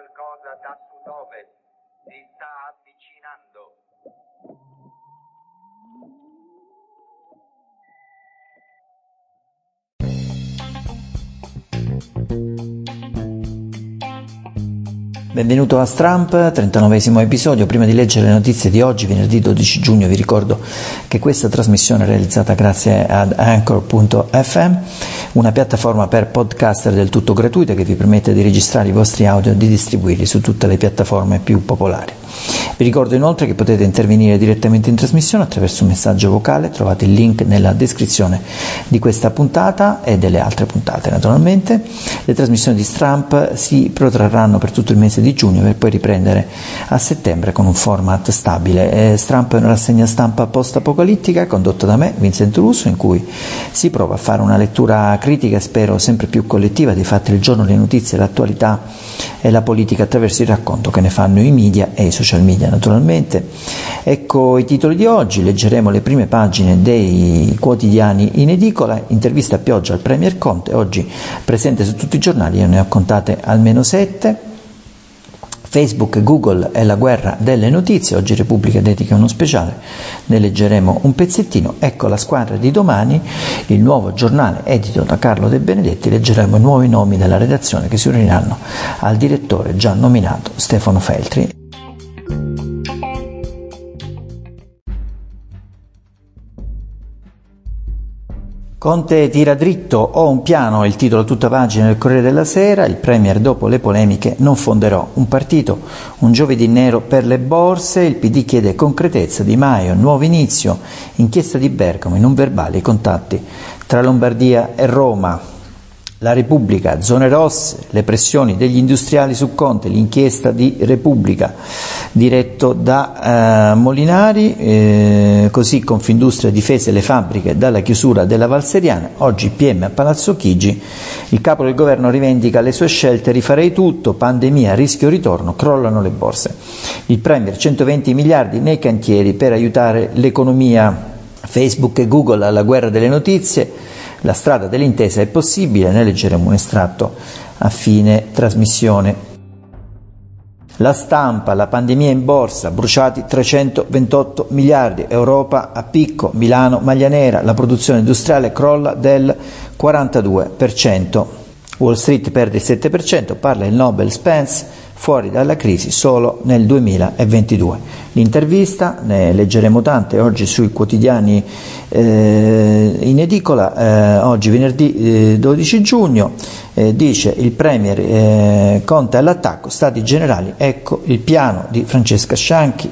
qualcosa 0.00 0.54
da 0.62 0.78
sud-ovest. 0.88 1.50
Si 2.04 2.28
sta 2.34 2.50
avvicinando. 2.72 3.62
Benvenuto 15.32 15.78
a 15.78 15.84
Stramp, 15.84 16.50
39 16.50 17.22
episodio. 17.22 17.64
Prima 17.64 17.84
di 17.84 17.92
leggere 17.92 18.26
le 18.26 18.32
notizie 18.32 18.68
di 18.68 18.80
oggi, 18.80 19.06
venerdì 19.06 19.38
12 19.38 19.78
giugno, 19.78 20.08
vi 20.08 20.16
ricordo 20.16 20.58
che 21.06 21.20
questa 21.20 21.48
trasmissione 21.48 22.02
è 22.02 22.08
realizzata 22.08 22.54
grazie 22.54 23.06
ad 23.06 23.34
Anchor.fm, 23.36 24.74
una 25.34 25.52
piattaforma 25.52 26.08
per 26.08 26.26
podcaster 26.26 26.92
del 26.92 27.10
tutto 27.10 27.32
gratuita 27.32 27.74
che 27.74 27.84
vi 27.84 27.94
permette 27.94 28.32
di 28.32 28.42
registrare 28.42 28.88
i 28.88 28.92
vostri 28.92 29.28
audio 29.28 29.52
e 29.52 29.56
di 29.56 29.68
distribuirli 29.68 30.26
su 30.26 30.40
tutte 30.40 30.66
le 30.66 30.76
piattaforme 30.76 31.38
più 31.38 31.64
popolari. 31.64 32.19
Vi 32.76 32.86
ricordo 32.86 33.14
inoltre 33.14 33.46
che 33.46 33.54
potete 33.54 33.84
intervenire 33.84 34.38
direttamente 34.38 34.88
in 34.88 34.96
trasmissione 34.96 35.44
attraverso 35.44 35.82
un 35.82 35.90
messaggio 35.90 36.30
vocale, 36.30 36.70
trovate 36.70 37.04
il 37.04 37.12
link 37.12 37.42
nella 37.42 37.74
descrizione 37.74 38.40
di 38.88 38.98
questa 38.98 39.28
puntata 39.30 40.02
e 40.02 40.16
delle 40.16 40.40
altre 40.40 40.64
puntate 40.64 41.10
naturalmente. 41.10 41.82
Le 42.24 42.32
trasmissioni 42.32 42.78
di 42.78 42.82
Stramp 42.82 43.54
si 43.54 43.90
protrarranno 43.92 44.56
per 44.56 44.70
tutto 44.70 44.92
il 44.92 44.98
mese 44.98 45.20
di 45.20 45.34
giugno 45.34 45.60
per 45.60 45.74
poi 45.74 45.90
riprendere 45.90 46.48
a 46.88 46.96
settembre 46.96 47.52
con 47.52 47.66
un 47.66 47.74
format 47.74 48.30
stabile. 48.30 49.14
Stramp 49.18 49.52
è 49.54 49.58
una 49.58 49.68
rassegna 49.68 50.06
stampa 50.06 50.46
post-apocalittica 50.46 51.46
condotta 51.46 51.84
da 51.84 51.96
me, 51.96 52.14
Vincenzo 52.16 52.62
Russo, 52.62 52.88
in 52.88 52.96
cui 52.96 53.22
si 53.72 53.90
prova 53.90 54.14
a 54.14 54.18
fare 54.18 54.40
una 54.40 54.56
lettura 54.56 55.18
critica 55.20 55.60
spero 55.60 55.98
sempre 55.98 56.28
più 56.28 56.46
collettiva 56.46 56.94
dei 56.94 57.04
fatti 57.04 57.32
del 57.32 57.40
giorno, 57.40 57.64
le 57.64 57.76
notizie, 57.76 58.16
l'attualità 58.16 58.80
e 59.42 59.50
la 59.50 59.60
politica 59.60 60.04
attraverso 60.04 60.42
il 60.42 60.48
racconto 60.48 60.90
che 60.90 61.00
ne 61.00 61.10
fanno 61.10 61.40
i 61.40 61.50
media 61.50 61.90
e 61.92 62.06
i 62.06 62.10
social 62.10 62.19
media 62.42 62.68
naturalmente. 62.68 63.48
Ecco 64.02 64.58
i 64.58 64.64
titoli 64.64 64.96
di 64.96 65.06
oggi, 65.06 65.42
leggeremo 65.42 65.90
le 65.90 66.00
prime 66.00 66.26
pagine 66.26 66.80
dei 66.82 67.56
quotidiani 67.60 68.42
in 68.42 68.50
edicola, 68.50 69.02
intervista 69.08 69.56
a 69.56 69.58
pioggia 69.58 69.92
al 69.92 70.00
Premier 70.00 70.38
Conte, 70.38 70.74
oggi 70.74 71.08
presente 71.44 71.84
su 71.84 71.94
tutti 71.94 72.16
i 72.16 72.20
giornali, 72.20 72.58
io 72.58 72.66
ne 72.66 72.78
ho 72.78 72.86
contate 72.88 73.38
almeno 73.40 73.82
sette. 73.82 74.48
Facebook 75.70 76.16
e 76.16 76.24
Google 76.24 76.70
è 76.72 76.82
la 76.82 76.96
guerra 76.96 77.36
delle 77.38 77.70
notizie, 77.70 78.16
oggi 78.16 78.34
Repubblica 78.34 78.80
dedica 78.80 79.14
uno 79.14 79.28
speciale, 79.28 79.76
ne 80.26 80.40
leggeremo 80.40 80.98
un 81.02 81.14
pezzettino. 81.14 81.76
Ecco 81.78 82.08
la 82.08 82.16
squadra 82.16 82.56
di 82.56 82.72
domani, 82.72 83.20
il 83.66 83.78
nuovo 83.78 84.12
giornale 84.12 84.62
edito 84.64 85.02
da 85.02 85.16
Carlo 85.18 85.48
De 85.48 85.60
Benedetti, 85.60 86.10
leggeremo 86.10 86.56
i 86.56 86.60
nuovi 86.60 86.88
nomi 86.88 87.16
della 87.16 87.36
redazione 87.36 87.86
che 87.86 87.98
si 87.98 88.08
uniranno 88.08 88.58
al 88.98 89.16
direttore 89.16 89.76
già 89.76 89.94
nominato 89.94 90.50
Stefano 90.56 90.98
Feltri. 90.98 91.59
Conte 98.80 99.28
tira 99.28 99.52
dritto, 99.52 99.98
ho 99.98 100.30
un 100.30 100.40
piano, 100.40 100.86
il 100.86 100.96
titolo 100.96 101.20
a 101.20 101.24
tutta 101.26 101.50
pagina 101.50 101.88
del 101.88 101.98
Corriere 101.98 102.22
della 102.22 102.46
Sera, 102.46 102.86
il 102.86 102.96
Premier 102.96 103.38
dopo 103.38 103.68
le 103.68 103.78
polemiche 103.78 104.36
non 104.38 104.56
fonderò 104.56 105.06
un 105.12 105.28
partito, 105.28 105.80
un 106.20 106.32
giovedì 106.32 106.66
nero 106.66 107.02
per 107.02 107.26
le 107.26 107.38
borse, 107.38 108.00
il 108.00 108.14
PD 108.14 108.46
chiede 108.46 108.74
concretezza, 108.74 109.42
Di 109.42 109.54
Maio, 109.58 109.92
nuovo 109.92 110.24
inizio, 110.24 110.78
inchiesta 111.16 111.58
di 111.58 111.68
Bergamo, 111.68 112.14
in 112.14 112.22
non 112.22 112.32
verbali 112.32 112.80
contatti 112.80 113.44
tra 113.86 114.00
Lombardia 114.00 114.70
e 114.74 114.86
Roma, 114.86 115.38
la 116.22 116.34
Repubblica, 116.34 117.00
zone 117.00 117.30
rosse, 117.30 117.78
le 117.90 118.02
pressioni 118.02 118.58
degli 118.58 118.76
industriali 118.76 119.34
su 119.34 119.54
Conte, 119.54 119.88
l'inchiesta 119.88 120.50
di 120.50 120.76
Repubblica 120.80 121.54
diretto 122.12 122.74
da 122.74 123.72
eh, 123.72 123.74
Molinari, 123.76 124.54
eh, 124.54 125.48
così 125.50 125.82
Confindustria 125.82 126.50
difese 126.50 126.90
le 126.90 127.00
fabbriche 127.00 127.56
dalla 127.56 127.80
chiusura 127.80 128.26
della 128.26 128.46
Valseriana, 128.46 129.12
oggi 129.18 129.48
PM 129.48 129.84
a 129.84 129.88
Palazzo 129.88 130.36
Chigi, 130.36 130.78
il 131.30 131.40
capo 131.40 131.64
del 131.64 131.74
governo 131.74 132.10
rivendica 132.10 132.60
le 132.60 132.72
sue 132.72 132.88
scelte, 132.88 133.32
rifarei 133.32 133.72
tutto, 133.72 134.12
pandemia, 134.12 134.74
rischio 134.74 135.08
ritorno, 135.08 135.54
crollano 135.54 136.02
le 136.02 136.10
borse. 136.10 136.54
Il 137.06 137.20
Premier 137.20 137.56
120 137.56 138.12
miliardi 138.12 138.60
nei 138.60 138.78
cantieri 138.78 139.32
per 139.32 139.52
aiutare 139.52 140.10
l'economia, 140.12 140.94
Facebook 141.40 141.98
e 141.98 142.06
Google 142.06 142.44
alla 142.44 142.62
guerra 142.62 142.90
delle 142.90 143.08
notizie, 143.08 143.72
la 144.22 144.32
strada 144.32 144.66
dell'intesa 144.66 145.20
è 145.20 145.26
possibile, 145.26 145.90
ne 145.90 146.04
leggeremo 146.04 146.48
un 146.48 146.54
estratto 146.54 147.14
a 147.58 147.68
fine 147.68 148.26
trasmissione. 148.32 149.28
La 150.76 150.94
stampa, 150.94 151.52
la 151.52 151.66
pandemia 151.66 152.10
in 152.10 152.24
borsa, 152.24 152.70
bruciati 152.70 153.24
328 153.28 154.46
miliardi, 154.50 155.04
Europa 155.08 155.72
a 155.72 155.82
picco, 155.82 156.30
Milano 156.34 156.78
maglia 156.78 157.08
nera, 157.08 157.42
la 157.42 157.52
produzione 157.52 157.98
industriale 157.98 158.50
crolla 158.50 158.94
del 158.94 159.36
42%, 159.78 161.26
Wall 161.78 161.94
Street 161.94 162.30
perde 162.30 162.56
il 162.56 162.62
7%, 162.64 163.36
parla 163.36 163.66
il 163.66 163.74
Nobel 163.74 164.10
Spence, 164.10 164.66
fuori 165.00 165.30
dalla 165.30 165.56
crisi 165.56 165.90
solo 165.90 166.40
nel 166.42 166.66
2022. 166.66 167.78
L'intervista, 168.12 168.98
ne 169.02 169.32
leggeremo 169.32 169.80
tante 169.80 170.20
oggi 170.20 170.44
sui 170.44 170.72
quotidiani 170.72 171.42
eh, 171.88 172.98
in 173.00 173.18
edicola, 173.18 173.74
eh, 173.74 174.18
oggi 174.18 174.50
venerdì 174.50 175.32
eh, 175.32 175.38
12 175.38 175.80
giugno, 175.80 176.32
eh, 176.74 176.94
dice 176.94 177.32
il 177.34 177.52
Premier 177.52 177.98
eh, 177.98 178.82
Conte 178.84 179.16
all'attacco, 179.16 179.70
Stati 179.70 180.04
Generali, 180.04 180.52
ecco 180.58 181.00
il 181.06 181.18
piano 181.20 181.64
di 181.70 181.82
Francesca 181.86 182.36
Scianchi. 182.36 182.90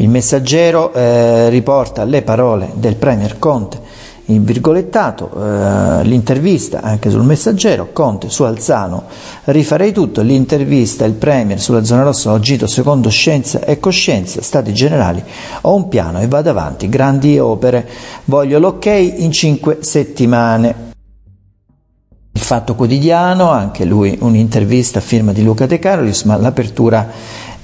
Il 0.00 0.10
messaggero 0.10 0.92
eh, 0.92 1.48
riporta 1.48 2.04
le 2.04 2.20
parole 2.20 2.68
del 2.74 2.96
Premier 2.96 3.38
Conte 3.38 3.80
in 4.28 4.44
virgolettato 4.44 5.30
eh, 5.30 6.04
l'intervista 6.04 6.82
anche 6.82 7.10
sul 7.10 7.22
messaggero, 7.22 7.90
Conte 7.92 8.28
su 8.28 8.42
Alzano, 8.42 9.04
rifarei 9.44 9.92
tutto, 9.92 10.20
l'intervista, 10.20 11.04
il 11.04 11.14
Premier 11.14 11.60
sulla 11.60 11.84
zona 11.84 12.02
rossa 12.02 12.32
ho 12.32 12.34
agito 12.34 12.66
secondo 12.66 13.08
scienza 13.08 13.64
e 13.64 13.78
coscienza, 13.78 14.42
stati 14.42 14.72
generali, 14.74 15.22
ho 15.62 15.74
un 15.74 15.88
piano 15.88 16.20
e 16.20 16.26
vado 16.26 16.50
avanti, 16.50 16.88
grandi 16.88 17.38
opere, 17.38 17.88
voglio 18.24 18.58
l'ok 18.58 18.86
in 18.86 19.32
cinque 19.32 19.78
settimane. 19.80 20.86
Il 22.32 22.44
Fatto 22.44 22.76
Quotidiano, 22.76 23.50
anche 23.50 23.84
lui 23.84 24.16
un'intervista 24.20 25.00
a 25.00 25.02
firma 25.02 25.32
di 25.32 25.42
Luca 25.42 25.66
De 25.66 25.78
Carolis, 25.78 26.22
ma 26.22 26.36
l'apertura 26.36 27.08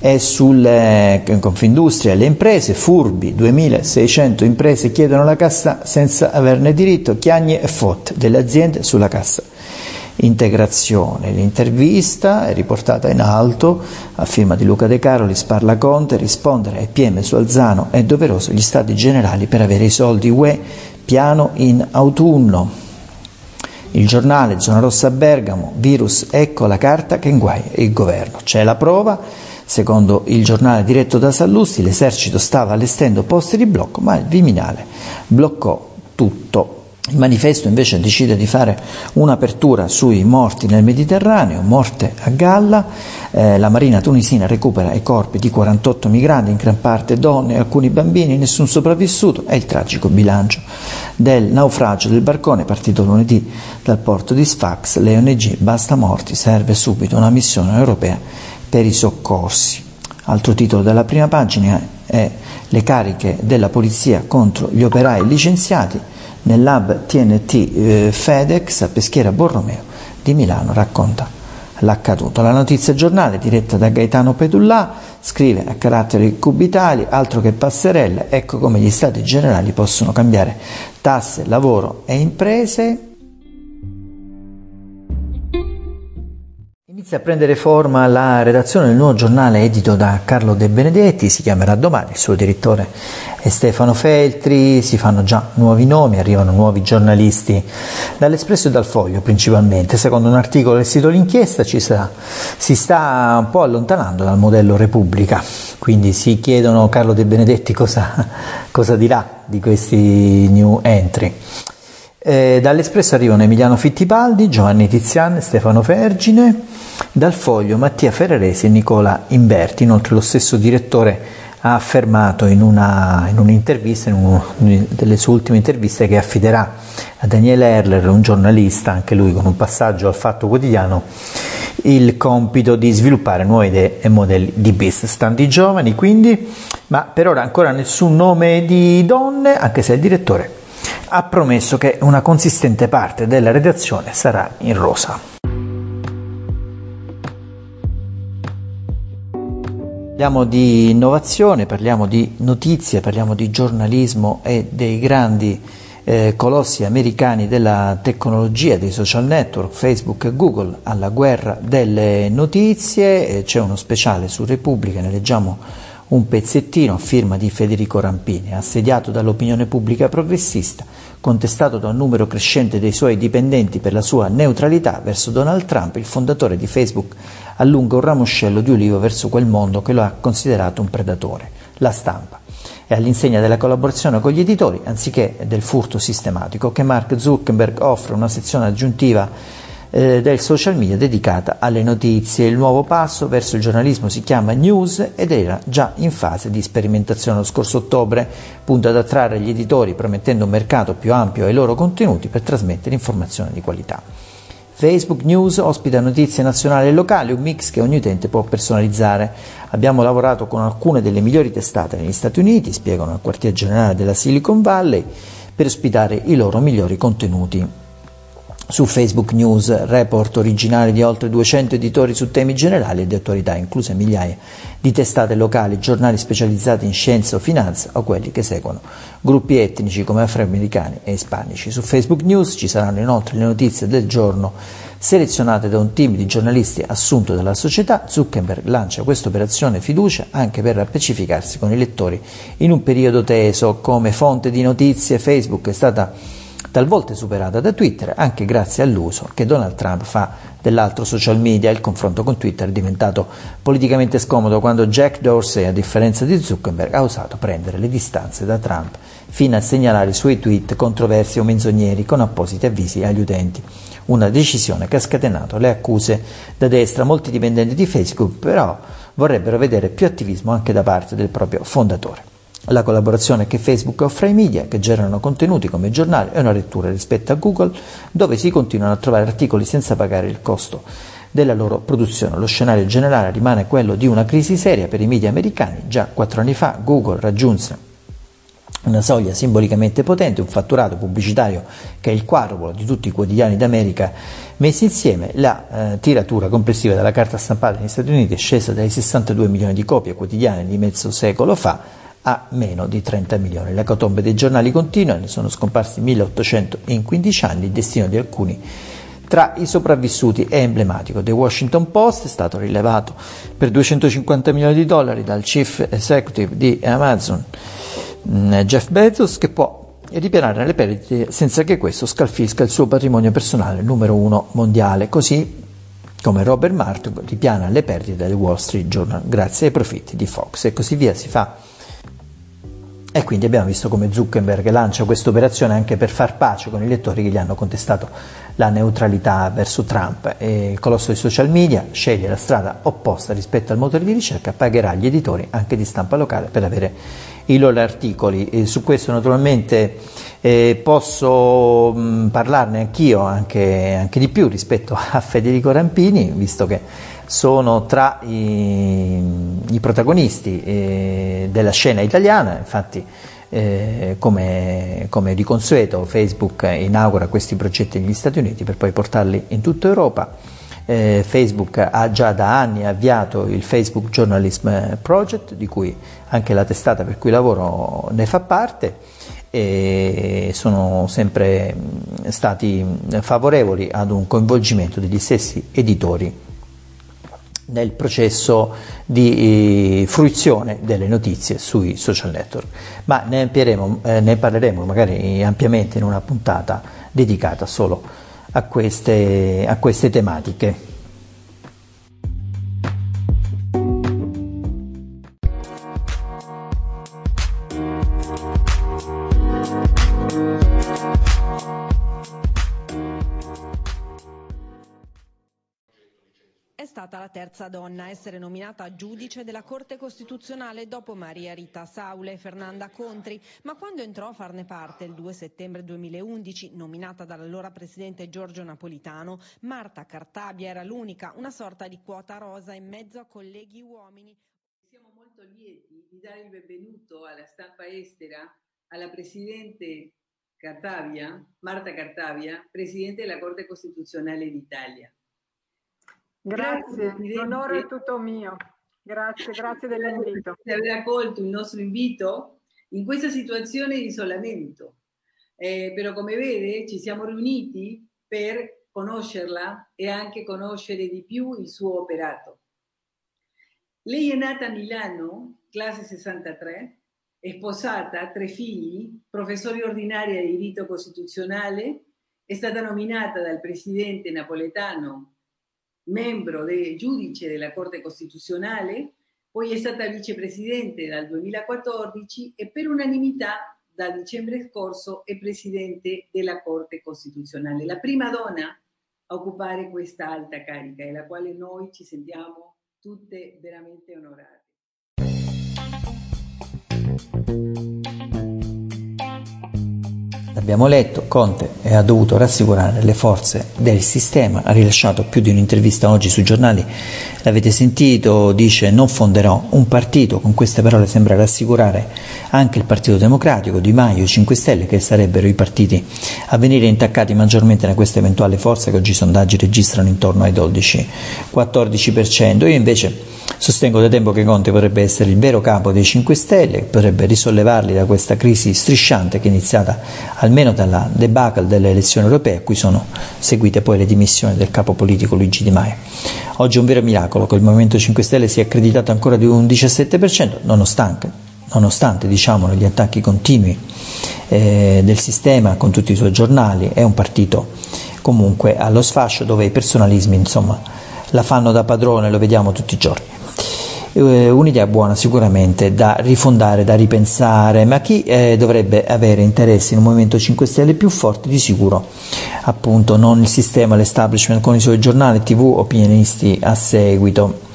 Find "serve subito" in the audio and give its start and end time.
56.35-57.19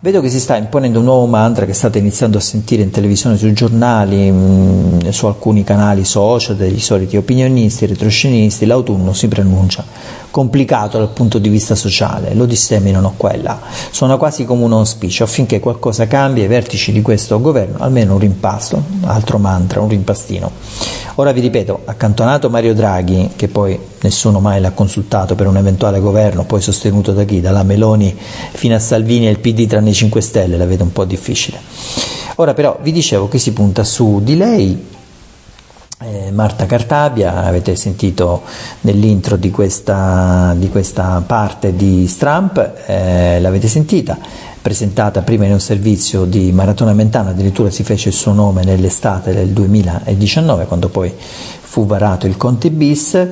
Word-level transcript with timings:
Vedo 0.00 0.20
che 0.20 0.30
si 0.30 0.38
sta 0.38 0.56
imponendo 0.56 1.00
un 1.00 1.06
nuovo 1.06 1.26
mantra 1.26 1.66
che 1.66 1.72
state 1.72 1.98
iniziando 1.98 2.38
a 2.38 2.40
sentire 2.40 2.82
in 2.82 2.90
televisione, 2.90 3.36
sui 3.36 3.52
giornali, 3.52 4.30
mh, 4.30 4.36
mm, 4.36 5.08
su 5.08 5.26
alcuni 5.26 5.64
canali 5.64 6.04
social 6.04 6.54
degli 6.54 6.78
soliti 6.78 7.16
opinionisti, 7.16 7.84
retroscenisti, 7.84 8.64
l'autunno 8.64 9.12
si 9.12 9.26
preannuncia 9.26 9.84
complicato 10.30 10.98
dal 10.98 11.08
punto 11.08 11.38
di 11.38 11.48
vista 11.48 11.74
sociale, 11.74 12.34
lo 12.34 12.44
disseminano 12.44 13.14
qua 13.16 13.34
là. 13.36 13.58
Suona 13.90 14.16
quasi 14.16 14.44
come 14.44 14.62
un 14.62 14.72
auspicio 14.74 15.24
affinché 15.24 15.58
qualcosa 15.58 16.06
cambi 16.06 16.42
ai 16.42 16.46
vertici 16.46 16.92
di 16.92 17.02
questo 17.02 17.40
governo, 17.40 17.78
almeno 17.78 18.12
un 18.12 18.20
rimpasto, 18.20 18.80
altro 19.02 19.38
mantra, 19.38 19.80
un 19.80 19.88
rimpastino. 19.88 20.50
Ora 21.16 21.32
vi 21.32 21.40
ripeto, 21.40 21.80
accantonato 21.86 22.48
Mario 22.50 22.72
Draghi, 22.74 23.30
che 23.34 23.48
poi 23.48 23.76
nessuno 24.02 24.40
mai 24.40 24.60
l'ha 24.60 24.72
consultato 24.72 25.34
per 25.34 25.46
un 25.46 25.56
eventuale 25.56 26.00
governo, 26.00 26.44
poi 26.44 26.60
sostenuto 26.60 27.12
da 27.12 27.24
chi? 27.24 27.40
Dalla 27.40 27.62
Meloni 27.62 28.16
fino 28.52 28.74
a 28.74 28.78
Salvini 28.78 29.26
e 29.26 29.30
il 29.30 29.38
PD 29.38 29.66
tranne 29.66 29.90
i 29.90 29.94
5 29.94 30.20
Stelle, 30.20 30.56
la 30.56 30.66
vedo 30.66 30.84
un 30.84 30.92
po' 30.92 31.04
difficile. 31.04 31.58
Ora 32.36 32.54
però 32.54 32.78
vi 32.82 32.92
dicevo 32.92 33.28
che 33.28 33.38
si 33.38 33.52
punta 33.52 33.82
su 33.84 34.20
di 34.22 34.36
lei 34.36 34.96
eh, 36.00 36.30
Marta 36.30 36.66
Cartabia, 36.66 37.44
avete 37.44 37.74
sentito 37.74 38.42
nell'intro 38.82 39.36
di 39.36 39.50
questa, 39.50 40.54
di 40.56 40.68
questa 40.68 41.22
parte 41.26 41.74
di 41.74 42.06
Stramp, 42.06 42.84
eh, 42.86 43.40
l'avete 43.40 43.66
sentita, 43.66 44.16
presentata 44.62 45.22
prima 45.22 45.46
in 45.46 45.52
un 45.52 45.60
servizio 45.60 46.24
di 46.24 46.52
Maratona 46.52 46.92
Mentana, 46.92 47.30
addirittura 47.30 47.70
si 47.70 47.82
fece 47.82 48.10
il 48.10 48.14
suo 48.14 48.32
nome 48.32 48.62
nell'estate 48.62 49.34
del 49.34 49.48
2019, 49.48 50.66
quando 50.66 50.88
poi 50.88 51.12
fu 51.68 51.84
varato 51.84 52.26
il 52.26 52.38
Conte 52.38 52.70
bis, 52.70 53.28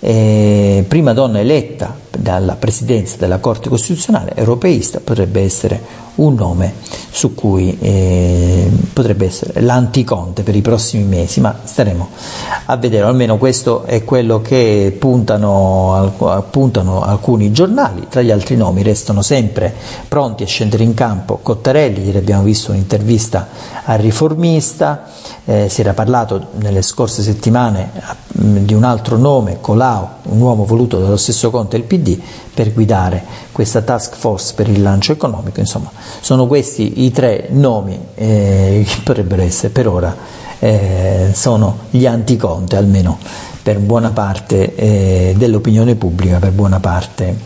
eh, 0.00 0.84
prima 0.88 1.12
donna 1.12 1.38
eletta 1.38 1.96
dalla 2.10 2.56
presidenza 2.56 3.14
della 3.16 3.38
Corte 3.38 3.68
Costituzionale 3.68 4.32
europeista, 4.34 4.98
potrebbe 4.98 5.40
essere 5.40 5.80
un 6.16 6.34
nome 6.34 6.72
su 7.10 7.34
cui 7.34 7.76
eh, 7.78 8.68
potrebbe 8.92 9.26
essere 9.26 9.60
l'anticonte 9.60 10.42
per 10.42 10.56
i 10.56 10.62
prossimi 10.62 11.04
mesi, 11.04 11.40
ma 11.40 11.56
staremo 11.62 12.08
a 12.66 12.76
vedere, 12.76 13.06
almeno 13.06 13.38
questo 13.38 13.84
è 13.84 14.02
quello 14.02 14.40
che 14.40 14.96
puntano, 14.98 16.44
puntano 16.50 17.02
alcuni 17.02 17.52
giornali, 17.52 18.06
tra 18.08 18.20
gli 18.20 18.32
altri 18.32 18.56
nomi 18.56 18.82
restano 18.82 19.22
sempre 19.22 19.72
pronti 20.08 20.42
a 20.42 20.46
scendere 20.46 20.82
in 20.82 20.94
campo 20.94 21.38
Cottarelli, 21.40 22.04
ieri 22.04 22.18
abbiamo 22.18 22.42
visto 22.42 22.72
un'intervista 22.72 23.48
al 23.84 23.98
riformista, 23.98 25.04
eh, 25.46 25.68
si 25.70 25.80
era 25.80 25.94
parlato 25.94 26.48
nelle 26.58 26.82
scorse 26.82 27.22
settimane 27.22 27.90
di 28.28 28.74
un 28.74 28.84
altro 28.84 29.16
nome, 29.16 29.58
Colau, 29.60 30.06
un 30.24 30.40
uomo 30.40 30.64
voluto 30.64 30.98
dallo 30.98 31.16
stesso 31.16 31.50
Conte 31.50 31.76
e 31.76 31.78
il 31.78 31.84
PD, 31.84 32.18
per 32.52 32.72
guidare 32.72 33.24
questa 33.52 33.80
task 33.80 34.16
force 34.16 34.54
per 34.54 34.68
il 34.68 34.82
lancio 34.82 35.12
economico, 35.12 35.60
insomma 35.60 35.90
sono 36.20 36.46
questi 36.46 37.04
i 37.04 37.12
tre 37.12 37.46
nomi 37.50 37.98
eh, 38.14 38.84
che 38.86 39.00
potrebbero 39.02 39.42
essere 39.42 39.70
per 39.70 39.88
ora 39.88 40.16
eh, 40.58 41.30
sono 41.32 41.78
gli 41.90 42.06
anticonte 42.06 42.76
almeno 42.76 43.18
per 43.62 43.78
buona 43.78 44.10
parte 44.10 44.74
eh, 44.74 45.34
dell'opinione 45.36 45.96
pubblica, 45.96 46.38
per 46.38 46.52
buona 46.52 46.80
parte 46.80 47.36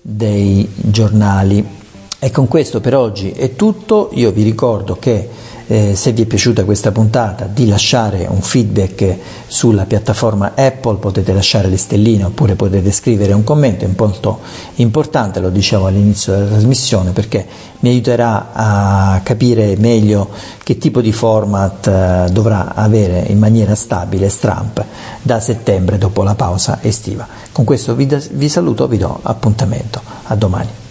dei 0.00 0.68
giornali. 0.74 1.78
E 2.22 2.30
con 2.30 2.46
questo 2.48 2.80
per 2.80 2.94
oggi 2.94 3.32
è 3.32 3.56
tutto, 3.56 4.10
io 4.12 4.30
vi 4.30 4.42
ricordo 4.42 4.96
che 4.98 5.28
eh, 5.70 5.94
se 5.94 6.10
vi 6.10 6.22
è 6.22 6.26
piaciuta 6.26 6.64
questa 6.64 6.90
puntata 6.90 7.46
di 7.46 7.68
lasciare 7.68 8.26
un 8.28 8.40
feedback 8.40 9.16
sulla 9.46 9.84
piattaforma 9.84 10.54
Apple, 10.56 10.96
potete 10.96 11.32
lasciare 11.32 11.68
le 11.68 11.76
stelline 11.76 12.24
oppure 12.24 12.56
potete 12.56 12.90
scrivere 12.90 13.34
un 13.34 13.44
commento, 13.44 13.84
è 13.84 13.88
molto 13.96 14.40
importante, 14.76 15.38
lo 15.38 15.48
dicevo 15.48 15.86
all'inizio 15.86 16.32
della 16.32 16.46
trasmissione, 16.46 17.12
perché 17.12 17.46
mi 17.80 17.90
aiuterà 17.90 18.48
a 18.52 19.20
capire 19.22 19.76
meglio 19.78 20.28
che 20.64 20.76
tipo 20.76 21.00
di 21.00 21.12
format 21.12 21.86
eh, 21.86 22.32
dovrà 22.32 22.74
avere 22.74 23.26
in 23.28 23.38
maniera 23.38 23.76
stabile 23.76 24.28
Stramp 24.28 24.84
da 25.22 25.38
settembre 25.38 25.98
dopo 25.98 26.24
la 26.24 26.34
pausa 26.34 26.80
estiva. 26.82 27.24
Con 27.52 27.64
questo 27.64 27.94
vi, 27.94 28.06
da, 28.06 28.20
vi 28.32 28.48
saluto, 28.48 28.88
vi 28.88 28.98
do 28.98 29.20
appuntamento. 29.22 30.00
A 30.24 30.34
domani. 30.34 30.89